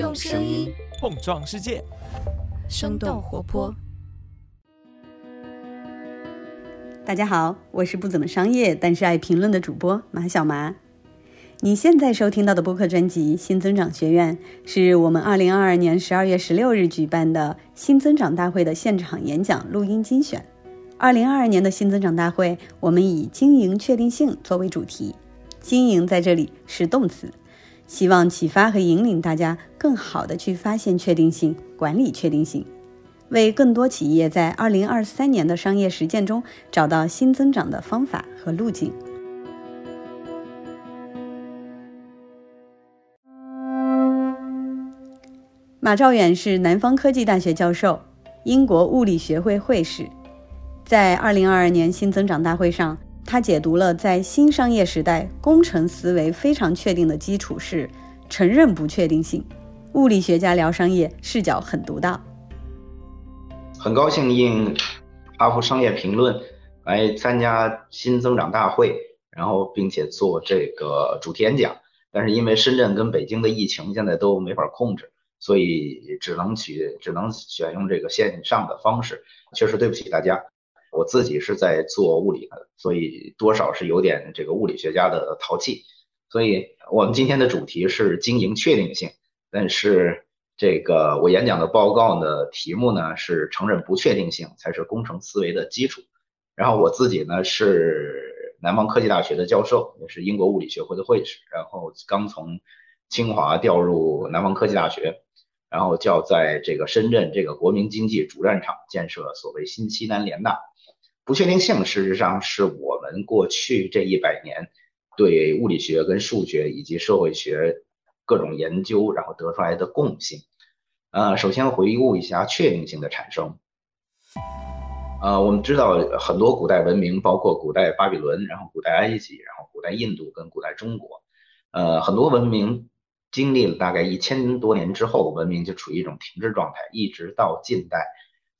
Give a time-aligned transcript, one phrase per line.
[0.00, 1.84] 用声音碰撞世界，
[2.70, 3.74] 生动活泼。
[7.04, 10.74] 大家好，我是不怎么商业但是爱评论的主播马小麻。
[11.60, 20.42] 你现在收听到的播客专辑《新增长学院》是我们二零二二年十二月十六日举办的新增长大会的现场演讲录音精选。
[20.96, 25.14] 二零二二年的新增长大会，我们以经营确定性作为主题，
[25.60, 27.30] 经营在这里是动词。
[27.90, 32.64] 希望启发和引领大家更好的去发现确定性、管理确定性，
[33.30, 38.92] 为更多企业在二零二三年的商业实践中找到新增长的方法和路径。
[45.80, 48.00] 马兆远是南方科技大学教授，
[48.44, 50.08] 英国物理学会会士，
[50.86, 52.96] 在二零二二年新增长大会上。
[53.24, 57.88] 他解读了在新商业时代，工程思维非常确定的基础是
[58.28, 59.44] 承认不确定性。
[59.94, 62.20] 物理学家聊商业视角很独到。
[63.78, 64.76] 很高兴应
[65.38, 66.40] 哈佛商业评论
[66.84, 68.96] 来参加新增长大会，
[69.30, 71.76] 然后并且做这个主题演讲。
[72.12, 79.22] 但是因为深圳跟北京的疫情现在都没法控制，所以只能取只能选用这个线上的方式。
[79.54, 80.42] 确实对不起大家。
[80.90, 85.84] 我自己是在做物理的，所以多少是有点这个物理学家的淘气。
[86.28, 89.10] 所以我们今天的主题是经营确定性，
[89.50, 96.02] 但是这个我演讲的报告的题目呢是承认不确定性才是工程思维的基础。
[96.54, 102.60] 然后我自己呢是南方科技大学的教授，也是英国物理学会的会士，然后刚从
[103.08, 105.22] 清华调入南方科技大学。
[105.70, 110.58] 然后就要在这个深圳这个国民经济主战场建设所谓新西南联大。
[111.30, 114.68] 不确定性事实上是我们过去这一百年
[115.16, 117.84] 对物理学跟数学以及社会学
[118.24, 120.40] 各种研究然后得出来的共性。
[121.12, 123.56] 呃，首先回顾一下确定性的产生。
[125.22, 131.22] 呃，我们知道很多古代文明，包括古代巴比伦，然后古代埃及，然后古代印度跟古代中国，
[131.70, 132.90] 呃，很多文明。
[133.30, 138.04] 经历了大概一千多年之后，文明就处于一种停滞状态，一直到近代，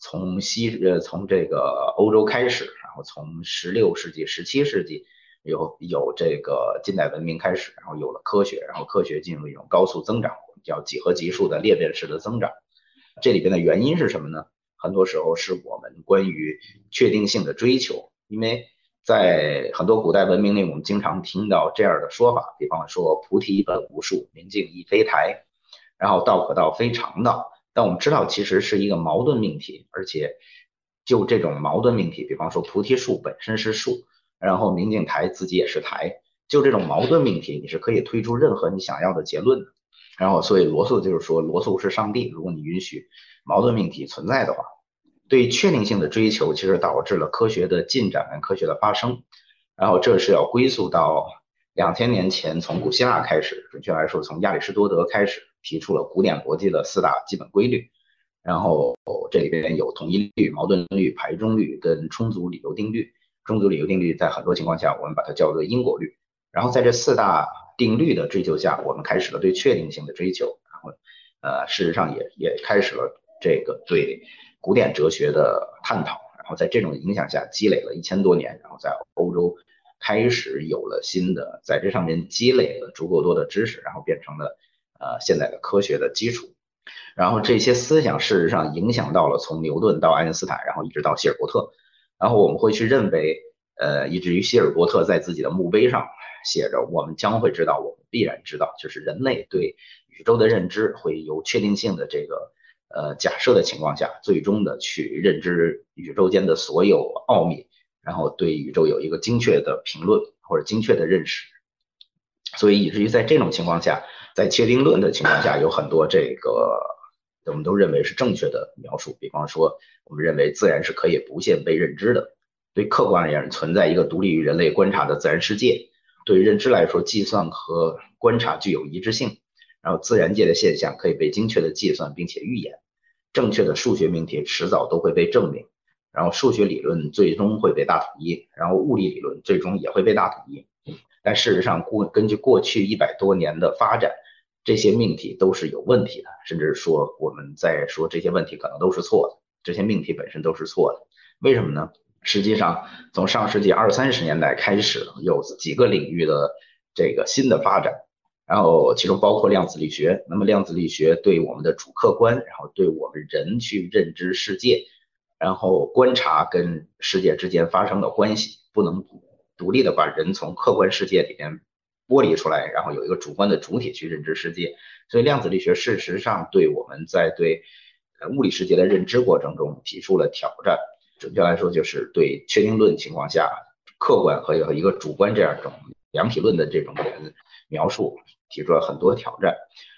[0.01, 5.05] 从西呃从这个欧洲开始，然后从十六世纪、十七世纪
[5.43, 10.33] 有有这个近代文明开始，然后有了科学，然后科学进入一种高速增长，
[10.65, 12.51] 叫几何级数的裂变式的增长。
[13.23, 14.47] 这里边的原因是什么呢？
[14.77, 16.59] 很多时候是我们关于
[16.91, 18.67] 确定性的追求，因为。
[19.03, 25.47] 在很多古代文明里，我们经常听到这样的说法，比方说“菩提本无树，明镜亦非台”，
[25.97, 27.51] 然后“道可道，非常道”。
[27.81, 30.35] 但我们知道，其实是一个矛盾命题，而且
[31.07, 34.05] 就这种矛盾命题，比方说菩提树本身是树，
[34.39, 39.67] 然后明镜台自己也是台，就这种矛盾命题，你是可以推出任何你想要的结论的。
[40.19, 42.29] 然后，所以罗素就是说，罗素是上帝。
[42.29, 43.09] 如果你允许
[43.45, 44.63] 矛盾命题存在的话。
[45.31, 49.23] 对确定性的追求，其实导致了科学的进展跟科学的发生。
[49.77, 51.29] 然后这是要归宿到
[51.73, 57.91] 两千年前，从古希腊开始，准确来说，从亚里士多德开始提出了古典逻辑的四大基本规律。
[58.43, 58.97] 然后
[59.31, 63.13] 这里边有统一律、矛盾律、排中律跟充足理由定律。
[63.45, 66.17] 充足理由定律在很多情况下，我们把它叫做因果律。
[66.53, 70.59] 然后在这四大定律的追求下，我们开始了对确定性的追求。
[70.73, 70.91] 然后，
[71.41, 74.23] 呃，事实上也也开始了这个对。
[74.63, 79.57] 古典哲学的探讨，然后在这种影响下积累了一千多年，然后在欧洲
[79.99, 84.59] 开始有了新的，在这上面积累了足够多的知识，然后变成了
[85.01, 86.55] 呃现在的科学的基础。
[87.17, 91.73] 然后这些思想事实上影响到了从牛顿到爱因斯坦，然后一直到希尔伯特。
[92.19, 93.41] 然后我们会去认为，
[93.75, 96.07] 呃，以至于希尔伯特在自己的墓碑上
[96.45, 99.75] 写着：“我们将会知道，我们必然知道，就是人类对
[100.07, 102.53] 宇宙的认知会有确定性的这个。”
[102.93, 107.69] 呃，假设的情况下，最终的去认知宇宙间的所有奥秘，
[108.03, 111.47] 然后对宇宙有一个精确的评论或者精确的认识，
[112.57, 114.03] 所以以至于在这种情况下，
[114.35, 116.81] 在确定论的情况下，有很多这个
[117.47, 119.17] 我们都认为是正确的描述。
[119.21, 122.37] 比方说，我们认为自然是可以无限被认知的，
[122.75, 125.91] 对客观而言存在一个独立于人类观察的自然世界，
[126.25, 129.39] 对于认知来说，计算和观察具有一致性。
[129.83, 132.75] 然后，自然界的现象可以被精确的计算并且预言，
[133.33, 135.65] 正确的数学命题迟早都会被证明，
[136.13, 140.67] 然后数学理论最终会被大统一，然后物理理论最终也会被大统一。
[141.23, 144.13] 但事实上，过根据过去一百多年的发展，
[144.65, 151.07] 这些命题都是有问题的，甚至说我们在说这些问题可能都是错的，这些命题本身都是错的。
[151.41, 151.91] 为什么呢？
[152.23, 156.51] 实际上，从上世纪二三十年代开始，有几个领域的
[156.95, 157.95] 这个新的发展。
[158.47, 160.25] 然后其中包括量子力学。
[160.29, 164.87] 那么量子力学对我们的主客观，然后对我们人去认知世界，
[165.39, 169.05] 然后观察跟世界之间发生的关系，不能
[169.61, 171.61] 独立的把人从客观世界里边
[172.09, 174.75] 剥离出来，然后有一个主观的主体去认知世界。
[175.11, 177.63] 所以量子力学事实上对我们在对
[178.35, 180.79] 物理世界的认知过程中提出了挑战。
[181.19, 183.51] 准确来说，就是对确定论情况下
[183.99, 185.71] 客观和有一个主观这样一种
[186.11, 186.95] 两体论的这种
[187.69, 188.17] 描述。
[188.53, 189.55] 提出了很多挑战，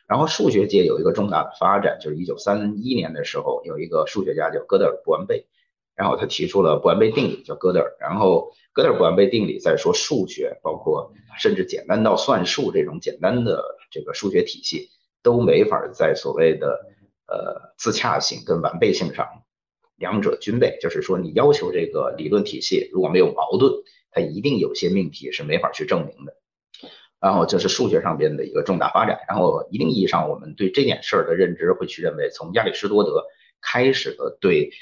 [0.06, 5.46] 然后数学界有一个重大的发展，就是一九三一年的时候，有一个数学家叫哥德尔不完备，
[5.94, 7.96] 然后他提出了不完备定理，叫哥德尔。
[8.00, 14.88] 然后哥德尔不完备定理在说数学，包括甚至简单到算术这种简单的这个数学体系，
[15.22, 16.80] 都没法在所谓的
[17.26, 19.26] 呃自洽性跟完备性上
[19.96, 23.72] 两者均备，就是说你要求这个理论体系如果没有矛盾，
[24.10, 26.34] 它一定有些命题是没法去证明的。
[27.20, 33.24] 然后这是数学上边的一个重大发展，然后一定意义上，我们对这件事儿的认知会去认为，从亚里士多德
[33.60, 34.72] 开始的对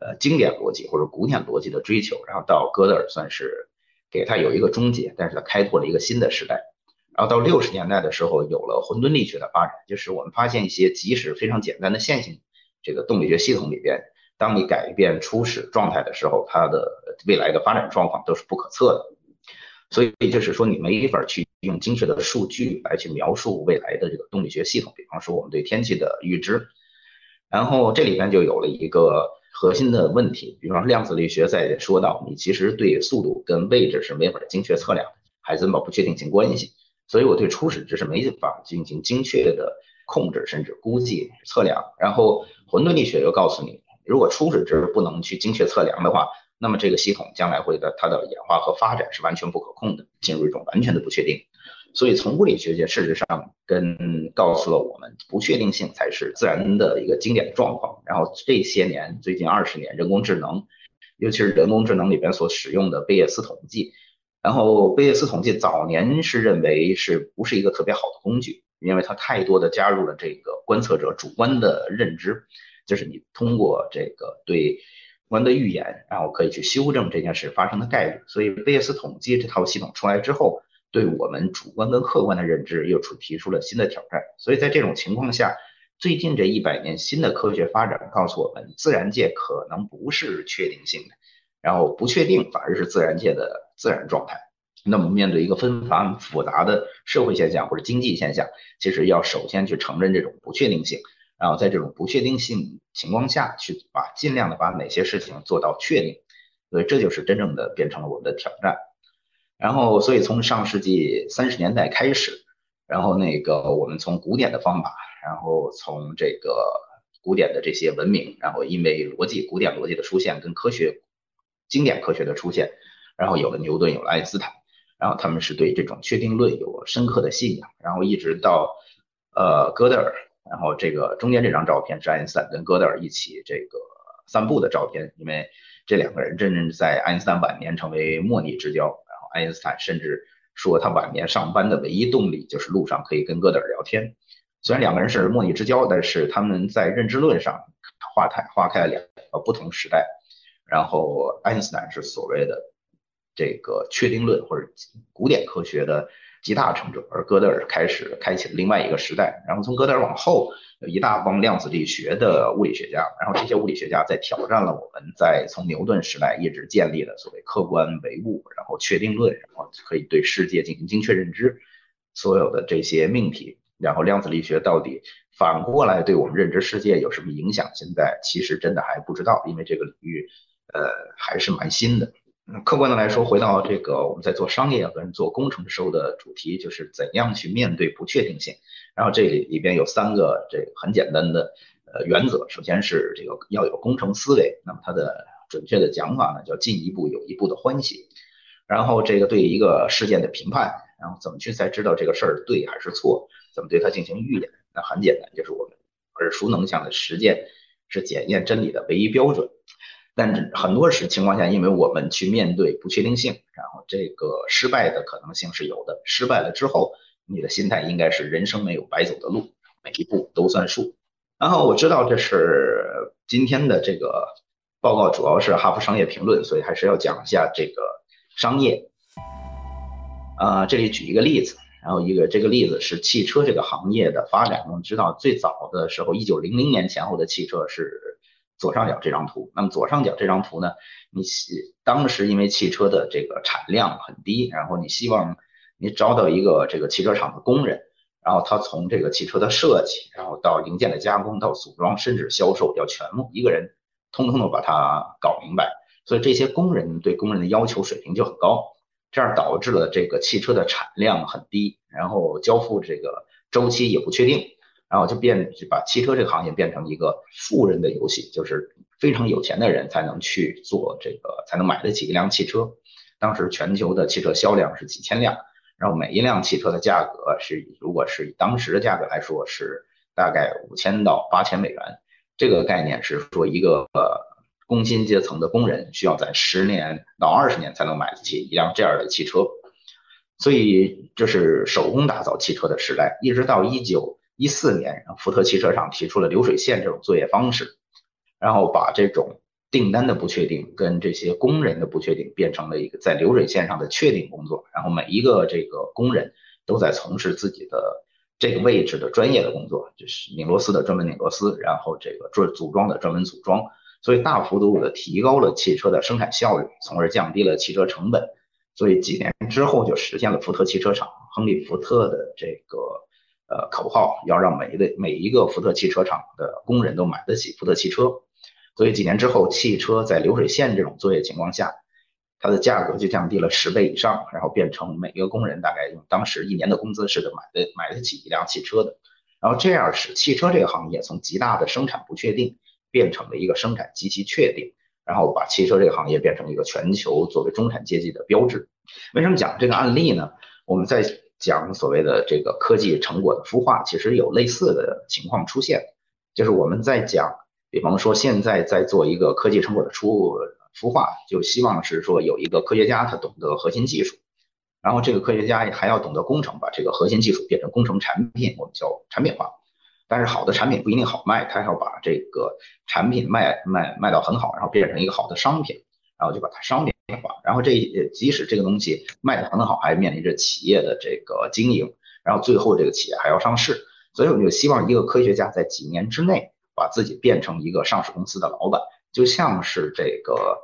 [0.00, 3.68] 呃经典逻辑或者古典逻辑的追求，然后到哥德尔算是
[4.10, 6.64] 给他有一个终结，但是他开拓了一个新的时代。
[7.12, 12.40] 然后到六十年代的时候，有了混沌力学的发展，就是我们发现一些即使非常简单的线性
[12.82, 14.00] 这个动力学系统里边，
[14.38, 16.90] 当你改变初始状态的时候，它的
[17.26, 19.16] 未来的发展状况都是不可测的。
[19.90, 24.94] 所以就是说，你没法去用精确的数据来去描述未来的这个动力学系统。
[24.96, 26.68] 比方说，我们对天气的预知，
[27.50, 30.58] 然后这里边就有了一个核心的问题。
[30.60, 36.72] 比方说，量子力学在说到，你其实对速度跟位置是没法精确测量的，还怎么不确定性关系。
[37.06, 39.76] 所以我对初始值是没法进行精确的
[40.06, 41.84] 控制，甚至估计测量。
[41.98, 51.40] 然后混沌力学又告诉你，如果初始值不能去精确测量的话，那么这个系统将来会的它的演化和发展是完全不可控的，进入一种完全的不确定。
[51.94, 58.02] 所以从物理学界事实上跟告诉了我们，不确定性才是自然的一个经典状况。
[58.06, 60.66] 然后这些年最近二十年，人工智能，
[61.16, 63.92] 尤其是人工智能里边所使用的贝叶斯统计，
[64.42, 72.44] 然后贝叶斯统计早年是认为是不是一个特别好的工具，因为它太多的加入了这个观测者主观的认知，
[72.86, 74.78] 就是你通过这个对。
[75.30, 78.20] 观的预言，然后可以去修正这件事发生的概率。
[78.26, 80.60] 所以贝叶斯统计这套系统出来之后，
[80.90, 84.22] 对我们主观跟客观的认知又出提出了新的挑战。
[84.38, 85.56] 所以在这种情况下，
[85.98, 91.08] 最近这一百年新的科学发展告诉我们，自然界可能不是确定性的，
[91.60, 94.38] 然后不确定反而是自然界的自然状态。
[94.84, 98.46] 那么面对一个纷繁复杂的社会现象或者经济现象，
[98.78, 101.00] 其实要首先去承认这种不确定性。
[101.38, 106.16] 然后在这种不确定性情况下去把尽量的把哪些事情做到确定，
[106.70, 108.76] 所以这就是真正的变成了我们的挑战。
[109.60, 112.32] 然后，所以从上世纪三十年代开始，
[112.86, 116.64] 然后那个我们从古典的方法，然后从这个
[117.22, 121.02] 古典的这些文明，然后因为逻辑古典逻辑的出现跟科学
[121.68, 122.70] 经典科学的出现，
[123.18, 124.50] 然后有了牛顿，有了爱因斯坦，
[124.98, 128.74] 然后他们是对这种确定论有深刻的信仰，然后一直到
[129.36, 130.14] 呃哥德尔。
[130.50, 133.78] 然后这个中间这张照片是爱因斯坦跟哥德尔一起这个
[134.26, 135.48] 散步的照片，因为
[135.86, 138.98] 这两个人真正在爱因斯坦晚年成为莫逆之交。
[139.30, 140.24] 爱因斯坦甚至
[140.54, 144.16] 说他晚年上班的唯一动力就是路上可以跟哥德尔聊天。
[144.62, 147.64] 虽然两个人是莫逆之交，但是他们在认知论上
[148.14, 150.06] 划开划开了两个不同时代。
[150.66, 152.62] 然后爱因斯坦是所谓的
[153.34, 154.68] 这个确定论或者
[155.12, 156.08] 古典科学的。
[156.42, 159.44] 集大成者，而哥德尔开始开启了另外一个时代。
[159.46, 163.06] 然后从哥德尔往后，有一大帮量子力学的物理学家。
[163.20, 171.60] 然后这些物理学家在挑战了我们在从牛顿时代一直建立的所谓客观唯物，然后确定论，然后可以对世界进行精确认知，
[172.14, 173.58] 所有的这些命题。
[173.78, 175.00] 然后量子力学到底
[175.38, 177.70] 反过来对我们认知世界有什么影响？
[177.74, 180.28] 现在其实真的还不知道，因为这个领域
[180.74, 182.12] 呃还是蛮新的。
[182.64, 188.54] 客观的来说，回到这个我们在做商业跟做工程时候的主题，就是怎样去面对不确定性。
[188.94, 191.52] 然后这里里边有三个这个很简单的
[191.86, 198.08] 呃原则，首先是这个要有工程思维，那么它的准确的讲法呢叫进一步有一步的欢喜。
[198.66, 204.50] 然后这个对一个事件的评判，然后怎么去才知道这个事儿对还是错，怎么对它进行预演？
[204.74, 205.76] 那很简单，就是我们
[206.20, 207.46] 耳熟能详的实践
[207.88, 209.48] 是检验真理的唯一标准。
[210.14, 216.00] 但很多时情况下，因为我们去面对不确定性，然后这个失败的可能性是有的。
[216.04, 216.92] 失败了之后，
[217.26, 219.52] 你的心态应该是人生没有白走的路，
[219.82, 220.94] 每一步都算数。
[221.38, 224.26] 然后我知道这是今天的这个
[224.80, 227.82] 报告，主要是哈佛商业评论，所以还是要讲一下这个
[228.36, 228.90] 商业。
[230.38, 234.64] 啊，这里举一个例子，然后一个这个例子是汽车这个行业的发展。
[234.68, 238.18] 我们知道最早的时候，一九零零年前后的汽车是
[238.60, 239.50] 左上角这张图。
[239.56, 240.70] 那么左上角这张图呢，
[241.10, 241.22] 你
[241.82, 245.36] 当时因为汽车的这个产量很低，然后你希望
[245.78, 247.80] 你招到一个这个汽车厂的工人，
[248.24, 253.70] 然后他从这个汽车的设计，然后到零件的加工，到组装，甚至销售，要全部一个人
[254.12, 255.72] 通通的把它搞明白。
[256.04, 258.66] 所以这些工人对工人的要求水平就很高。
[259.12, 264.46] 这样导致了这个汽车的产量很低，然后交付这个周期也不确定，
[264.90, 272.72] 然后就变把汽车这个行业变成一个富人的游戏，就是非常有钱的人才能去做这个，才能买得起一辆汽车。
[273.18, 275.38] 当时全球的汽车销量是几千辆，
[275.78, 281.80] 然后每一辆汽车的价格是，如果是以当时的价格来说，是大概五千到八千美元。
[282.36, 284.28] 这个概念是说一个呃。
[284.70, 289.48] 工薪阶层的工人需要在十年到二十年才能买得起一辆这样的汽车，
[290.38, 293.18] 所以这是手工打造汽车的时代。
[293.20, 297.76] 一直到一九一四年，福特汽车厂提出了流水线这种作业方式，
[298.38, 299.38] 然后把这种
[299.70, 304.64] 订单的不确定跟这些工人的不确定变成了一个在流水线上的确定工作。
[304.74, 306.32] 然后每一个这个工人
[306.64, 308.02] 都在从事自己的
[308.38, 313.62] 这个位置的专业的工作，就是拧螺丝的专门拧螺丝，然后这个做组装的专门组装。
[314.00, 318.30] 所以大幅度的提高了汽车的生产效率，从而降低了汽车成本。
[318.74, 322.78] 所以几年之后就实现了福特汽车厂亨利·福特的这个
[323.50, 328.22] 呃口号，要让每一个每一个福特汽车厂的工人都买得起福特汽车。
[328.76, 331.74] 所以几年之后，汽车在流水线这种作业情况下，
[332.38, 338.96] 它的价格就降低了十倍以上，然后变成每个工人大概用当时一年的工资是买的买得起一辆汽车的。
[339.42, 342.56] 然后这样使汽车这个行业从极大的生产不确定。
[342.92, 344.72] 变成了一个生产极其确定，
[345.04, 348.68] 然后把汽车这个行业变成一个全球作为中产阶级的标志。
[349.14, 350.32] 为什么讲这个案例呢？
[350.64, 351.04] 我们在
[351.40, 355.86] 讲所谓的这个科技成果的孵化，其实有类似的情况出现。
[356.34, 357.34] 就是我们在讲，
[357.70, 360.38] 比方说现在在做一个科技成果的出
[360.78, 364.16] 孵化，就希望是说有一个科学家他懂得核心技术，
[364.80, 369.50] 然后这个科学家还要懂得工程，把这个核心技术变成工程产品，我们叫产品化。
[370.06, 372.56] 但是好的产品不一定好卖，他要把这个
[372.86, 375.84] 产品卖卖卖到很好，然后变成一个好的商品，
[376.18, 376.89] 然后就把它商品
[377.44, 377.72] 然后这
[378.12, 383.86] 即使这个东西卖得很好，还面临着企业的这个经营，然后最后这个企业还要上市。
[384.14, 388.80] 所以我们就希望一个科学家在几年之内把自己变成一个上市公司的老板，
[389.12, 390.58] 就像是这个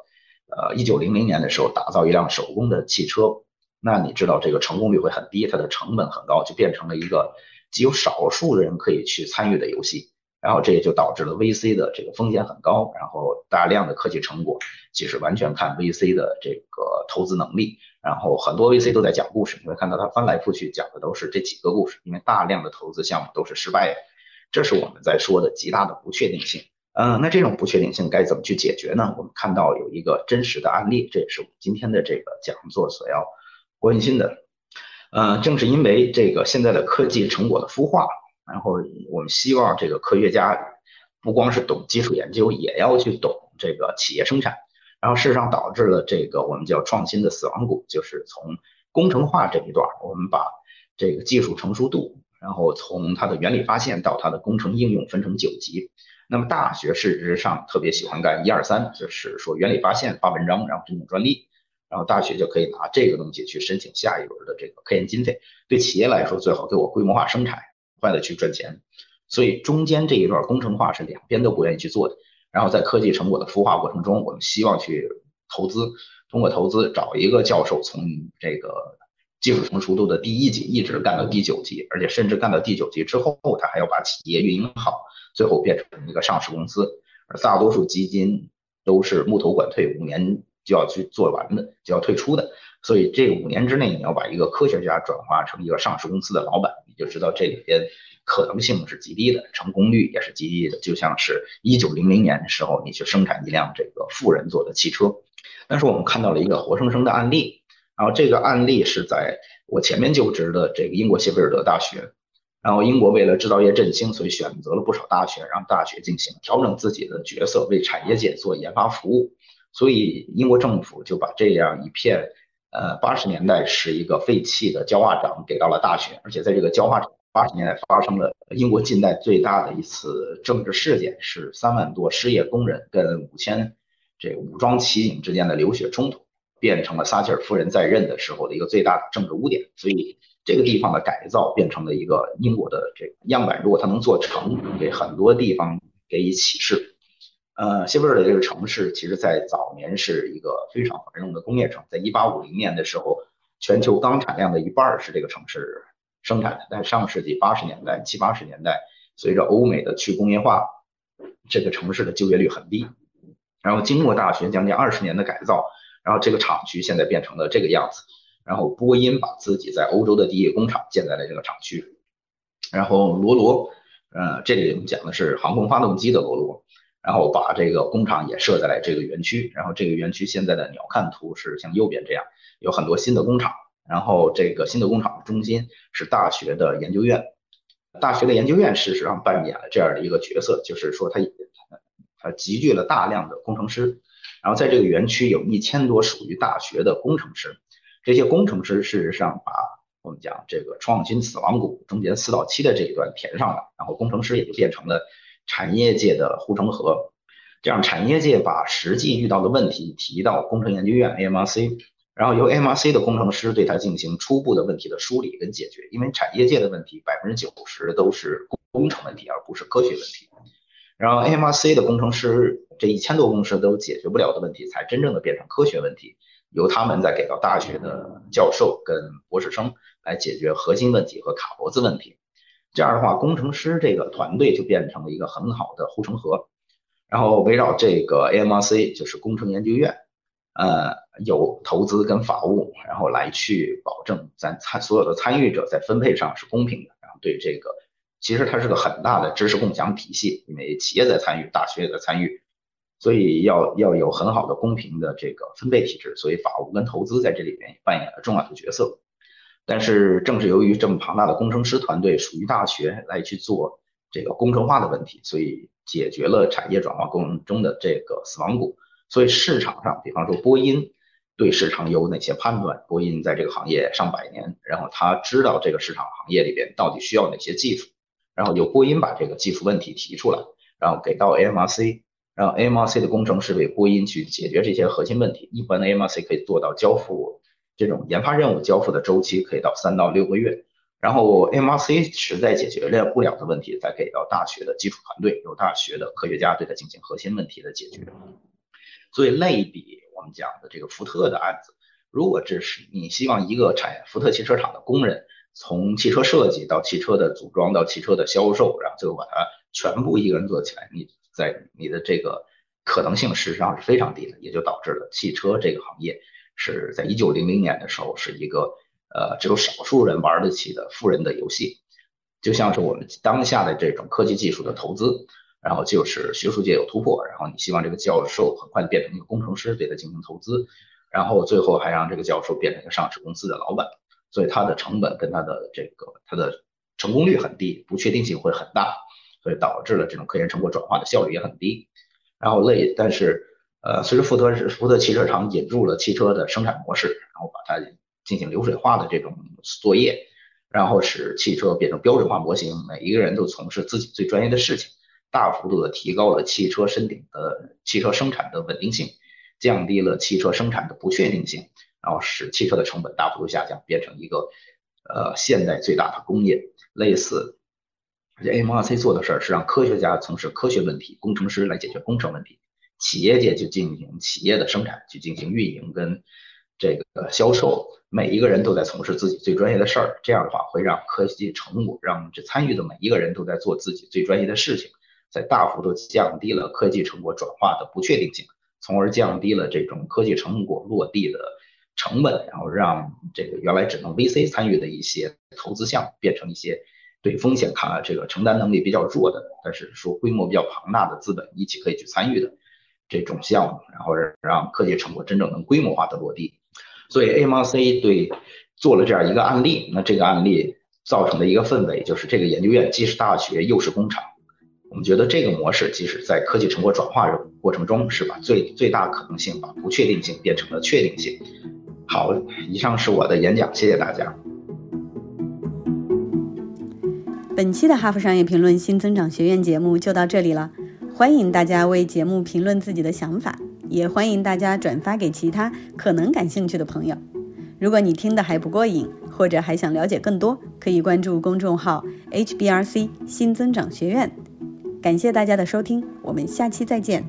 [0.49, 3.43] 呃一九零零年的时候打造一辆手工的汽车，
[3.81, 7.35] 那你知道这个成功率会很低，它的成本很高，就变成了一个。
[7.73, 14.59] 只有少数的人可以去参与的游戏，然后这也就导致了 VC 的这个风险很高，然后大量的科技成果
[14.93, 24.01] 其实完全看 VC 的这个投资能力，然后很多 VC 都在讲故事，你会看到他翻来覆去讲的都是这几个故事，因为大量的投资项目都是失败的，
[24.53, 26.63] 这是我们在说的极大的不确定性。
[26.99, 29.15] 嗯，那这种不确定性该怎么去解决呢？
[29.19, 33.27] 我们看到有一个真实的案例，这也是我们今天的这个讲座所要
[33.79, 34.39] 关心的。
[35.13, 38.09] 呃，正是因为这个现在的科技成果的孵化，
[38.47, 38.79] 然后
[39.11, 40.59] 我们希望这个科学家
[41.21, 44.55] 不光是懂基础研究，也要去懂这个企业生产。
[45.01, 48.57] 然后事实上导致了这个我们叫创新的死亡谷，就是从
[48.93, 50.47] 工程化这一段，我们把
[50.97, 55.91] 这个技术成熟度，然后从它的原理发现到它的工程应用分成九级。
[56.29, 61.49] 那么大学事实上特别喜欢干一二三，就是说原理发现、发文章，然后申请专利。
[61.89, 65.39] 然后大学就可以拿这个东西去申请下一轮的这个科研经费。
[65.69, 67.63] 对企业来说，最好给我规模化生产，
[68.07, 68.81] 快的去赚钱。
[69.27, 72.15] 所以中间这一段工程化是两边都不愿意去做的。
[72.53, 75.09] 然后在科技成果的孵化过程中，我们希望去
[75.53, 75.91] 投资，
[76.31, 78.05] 通过投资找一个教授，从
[78.39, 78.97] 这个
[79.41, 85.03] 技术成熟度的第一级一直干到第九级，而且甚至干到第九级之后，他还要把企业运营好，
[85.35, 87.03] 最后变成一个上市公司。
[87.27, 88.51] 而大多数基金
[88.85, 90.45] 都是木头管退五年。
[90.67, 92.51] 就要去做完的，就要退出的，
[92.83, 97.89] 所以这五年之内，你要把一个科学家转化成一个上市公司的老板，你就知道这里边
[98.25, 100.79] 可能性是极低的，成功率也是极低的。
[100.81, 105.17] 就像是一九零零年的时候，你去生产一辆这个富人做的汽车，
[105.67, 107.63] 但是我们看到了一个活生生的案例，
[107.97, 112.13] 然后这个案例是在我前面就职的这个英国谢菲尔德大学，
[112.63, 119.35] 然后英国为了制造业振兴，所以选择了不少大学，让大学进行调整自己的角色，为产业界做研发服务。
[119.73, 122.31] 所以英国政府就把这样一片，
[122.71, 133.75] 呃，八十年代是一个废弃的焦化厂给到了大学，而且在这个焦化厂八十年代发生了英国近代最大的一次政治事件，是三万多失业工人跟五千
[134.19, 136.21] 这武装骑警之间的流血冲突，
[136.61, 139.69] 变成了撒切尔夫人在任的时候的一个最大的政治污点。
[139.77, 146.96] 所以这个地方的改造变成了一个英国的这个样板，如果它能做成，给很多地方给予启示。
[147.57, 153.23] 呃，谢菲尔德这个城市，其实在早年是一个非常繁荣的工业城，在1850年的时候，
[153.59, 155.83] 全球钢产量的一半是这个城市
[156.21, 156.67] 生产的。
[156.71, 158.83] 但上世纪80年代、七八十年代，
[159.17, 160.67] 随着欧美的去工业化，
[161.49, 162.87] 这个城市的就业率很低。
[163.63, 165.65] 然后经过大学将近二十年的改造，
[166.05, 168.03] 然后这个厂区现在变成了这个样子。
[168.45, 171.97] 然后波音把自己在欧洲的第一工厂建在了这个厂区。
[172.71, 173.71] 然后罗罗，
[174.11, 176.63] 呃，这里我们讲的是航空发动机的罗罗。
[177.07, 182.25] 然后把这个工厂也设在了这个园区，然后这个园区现在的鸟瞰图是像右边这样，
[182.59, 183.53] 有很多新的工厂，
[183.89, 187.27] 然后这个新的工厂中心是大学的研究院，
[188.01, 191.21] 大学的研究院事实上扮演了这样的一个角色，就是说它
[192.19, 194.01] 它集聚了大量的工程师，
[194.43, 197.61] 然后在这个园区有一千多属于大学的工程师，
[198.03, 199.53] 这些工程师事实上把
[200.03, 205.07] 我们讲这个创新死亡谷中间四到七的这一段填上了，然后工程师也就变成了。
[205.47, 207.13] 产业界的护城河，
[207.63, 211.79] 这样产业界把实际遇到的问题提到工程研究院 AMRC，
[212.15, 215.89] 然后由 AMRC 的工程师对它进行初步的问题的梳理跟解决。
[215.91, 220.29] 因为产业界的问题百分之九十都是工程问题，而不是科学问题。
[220.97, 226.17] 然后 AMRC 的工程师这一千多公司都解决不了的问题，才真正的变成科学问题，
[226.51, 228.97] 由他们再给到大学的教授跟
[229.29, 232.17] 博士生来解决核心问题和卡脖子问题。
[232.77, 236.47] 这样的话，工程师这个团队就变成了一个很好的护城河，
[237.09, 239.97] 然后围绕这个 AMRC 就是工程研究院，
[240.53, 247.71] 呃，有投资跟法务，然后来去保证咱参所有的参与者在分配上是公平的，然后对这个
[248.21, 252.43] 其实它是个很大的知识共享体系，因为企业在参与，大学也在参与，
[252.99, 258.99] 所以要要有很好的公平的这个分配体制，所以法务跟投资在这里边扮演了重要的角色。
[259.67, 263.81] 但是正是由于这么庞大的工程师团队属于大学来去做
[264.13, 268.77] 这个工程化的问题，所以解决了产业转化过程中的这个死亡谷。
[269.09, 270.93] 所以市场上，比方说波音
[271.37, 272.85] 对市场有哪些判断？
[272.89, 277.89] 波音在这个行业上百年，然后他知道这个市场行业里边到底需要哪些技术，
[278.35, 280.39] 然后由波音把这个技术问题提出来，
[280.79, 282.03] 然后给到 AMRC，
[282.35, 285.49] 让 AMRC 的工程师为波音去解决这些核心问题。
[285.53, 287.41] 一般的 AMRC 可以做到交付。
[287.77, 290.65] 这种研发任务交付的周期可以到三到六个月，
[291.01, 298.07] 然后 MRC 实在解决了不了的问题，再给到大学的基础团队，由大学的科学家对它进行核心问题的解决。
[299.13, 301.75] 所以类比我们讲的这个福特的案子，
[302.11, 312.45] 如果这是你希望一个产福特汽车厂的工人，从汽车设计到汽车的组装到汽车的销售，然后最后把它全部一个人做起来，你在你的这个
[312.85, 316.21] 可能性事实上是非常低的，也就导致了汽车这个行业。
[316.57, 318.75] 是在一九零零年的时候，是一个
[319.15, 321.79] 呃只有少数人玩得起的富人的游戏，
[322.41, 325.27] 就像是我们当下的这种科技技术的投资，
[325.61, 330.67] 然后就是学术界有突破，然后你希望这个教授很快变成一个工程师，对他进行投资，
[331.11, 333.87] 然后最后还让这个教授变成一个上市公司的老板，
[334.31, 336.65] 所以它的成本跟它的这个它的
[336.97, 338.97] 成功率很低，不确定性会很大，
[339.43, 341.89] 所以导致了这种科研成果转化的效率也很低，
[342.39, 343.53] 然后类但是。
[343.87, 347.81] 呃，随着福特是福特汽车厂引入了汽车的生产模式，然后把它
[348.25, 350.27] 进行流水化的这种作业，
[350.69, 354.91] 然后使汽车变成标准化模型，每一个人都从事自己最专业的事情，
[355.31, 359.11] 大幅度的提高了汽车身顶的汽车生产的稳定性，
[359.61, 361.71] 降低了汽车生产的不确定性，
[362.03, 364.49] 然后使汽车的成本大幅度下降，变成一个
[365.09, 366.61] 呃现代最大的工业。
[366.93, 367.61] 类似
[368.43, 372.59] 这 MRC 做的事儿是让科学家从事科学问题，工程师来解决工程问题。
[372.99, 376.23] 企业界就进行企业的生产，去进行运营跟
[376.79, 380.21] 这个销售，每一个人都在从事自己最专业的事儿。
[380.23, 384.91] 这样的话，会让科技成果，让这参与的每一个人都在做自己最专业的事情，
[385.31, 388.47] 在大幅度降低了科技成果转化的不确定性，
[388.81, 391.39] 从而降低了这种科技成果落地的
[391.97, 396.81] 成本，然后让这个原来只能 VC 参与的一些投资项目，变成一些
[397.23, 402.53] 对风险抗这个承担能力比较弱的，但是说规模比较庞大的资本一起可以去参与的。
[403.09, 406.55] 这种项目，然后让科技成果真正能规模化的落地，
[407.09, 408.31] 所以 AMRC 对
[408.77, 414.23] 做了这样一个案例，那这个案例造成的一个氛围就是这个研究院既是大学又是工厂。
[414.89, 417.29] 我们觉得这个模式即使在科技成果转化
[417.61, 421.39] 过程中，是把最最大可能性把不确定性变成了确定性。
[422.07, 422.35] 好，
[422.69, 424.35] 以上是我的演讲，谢谢大家。
[427.57, 430.71] 本期的《哈佛商业评论》新增长学院节目就到这里了。
[431.17, 437.17] 欢迎大家为节目评论自己的想法也欢迎大家转发给其他可能感兴趣的朋友。
[437.79, 444.31] 如果你听得还不过瘾或者还想了解更多可以关注公众号 hbrc 新增长学院。
[445.01, 447.25] 感谢大家的收听我们下期再见。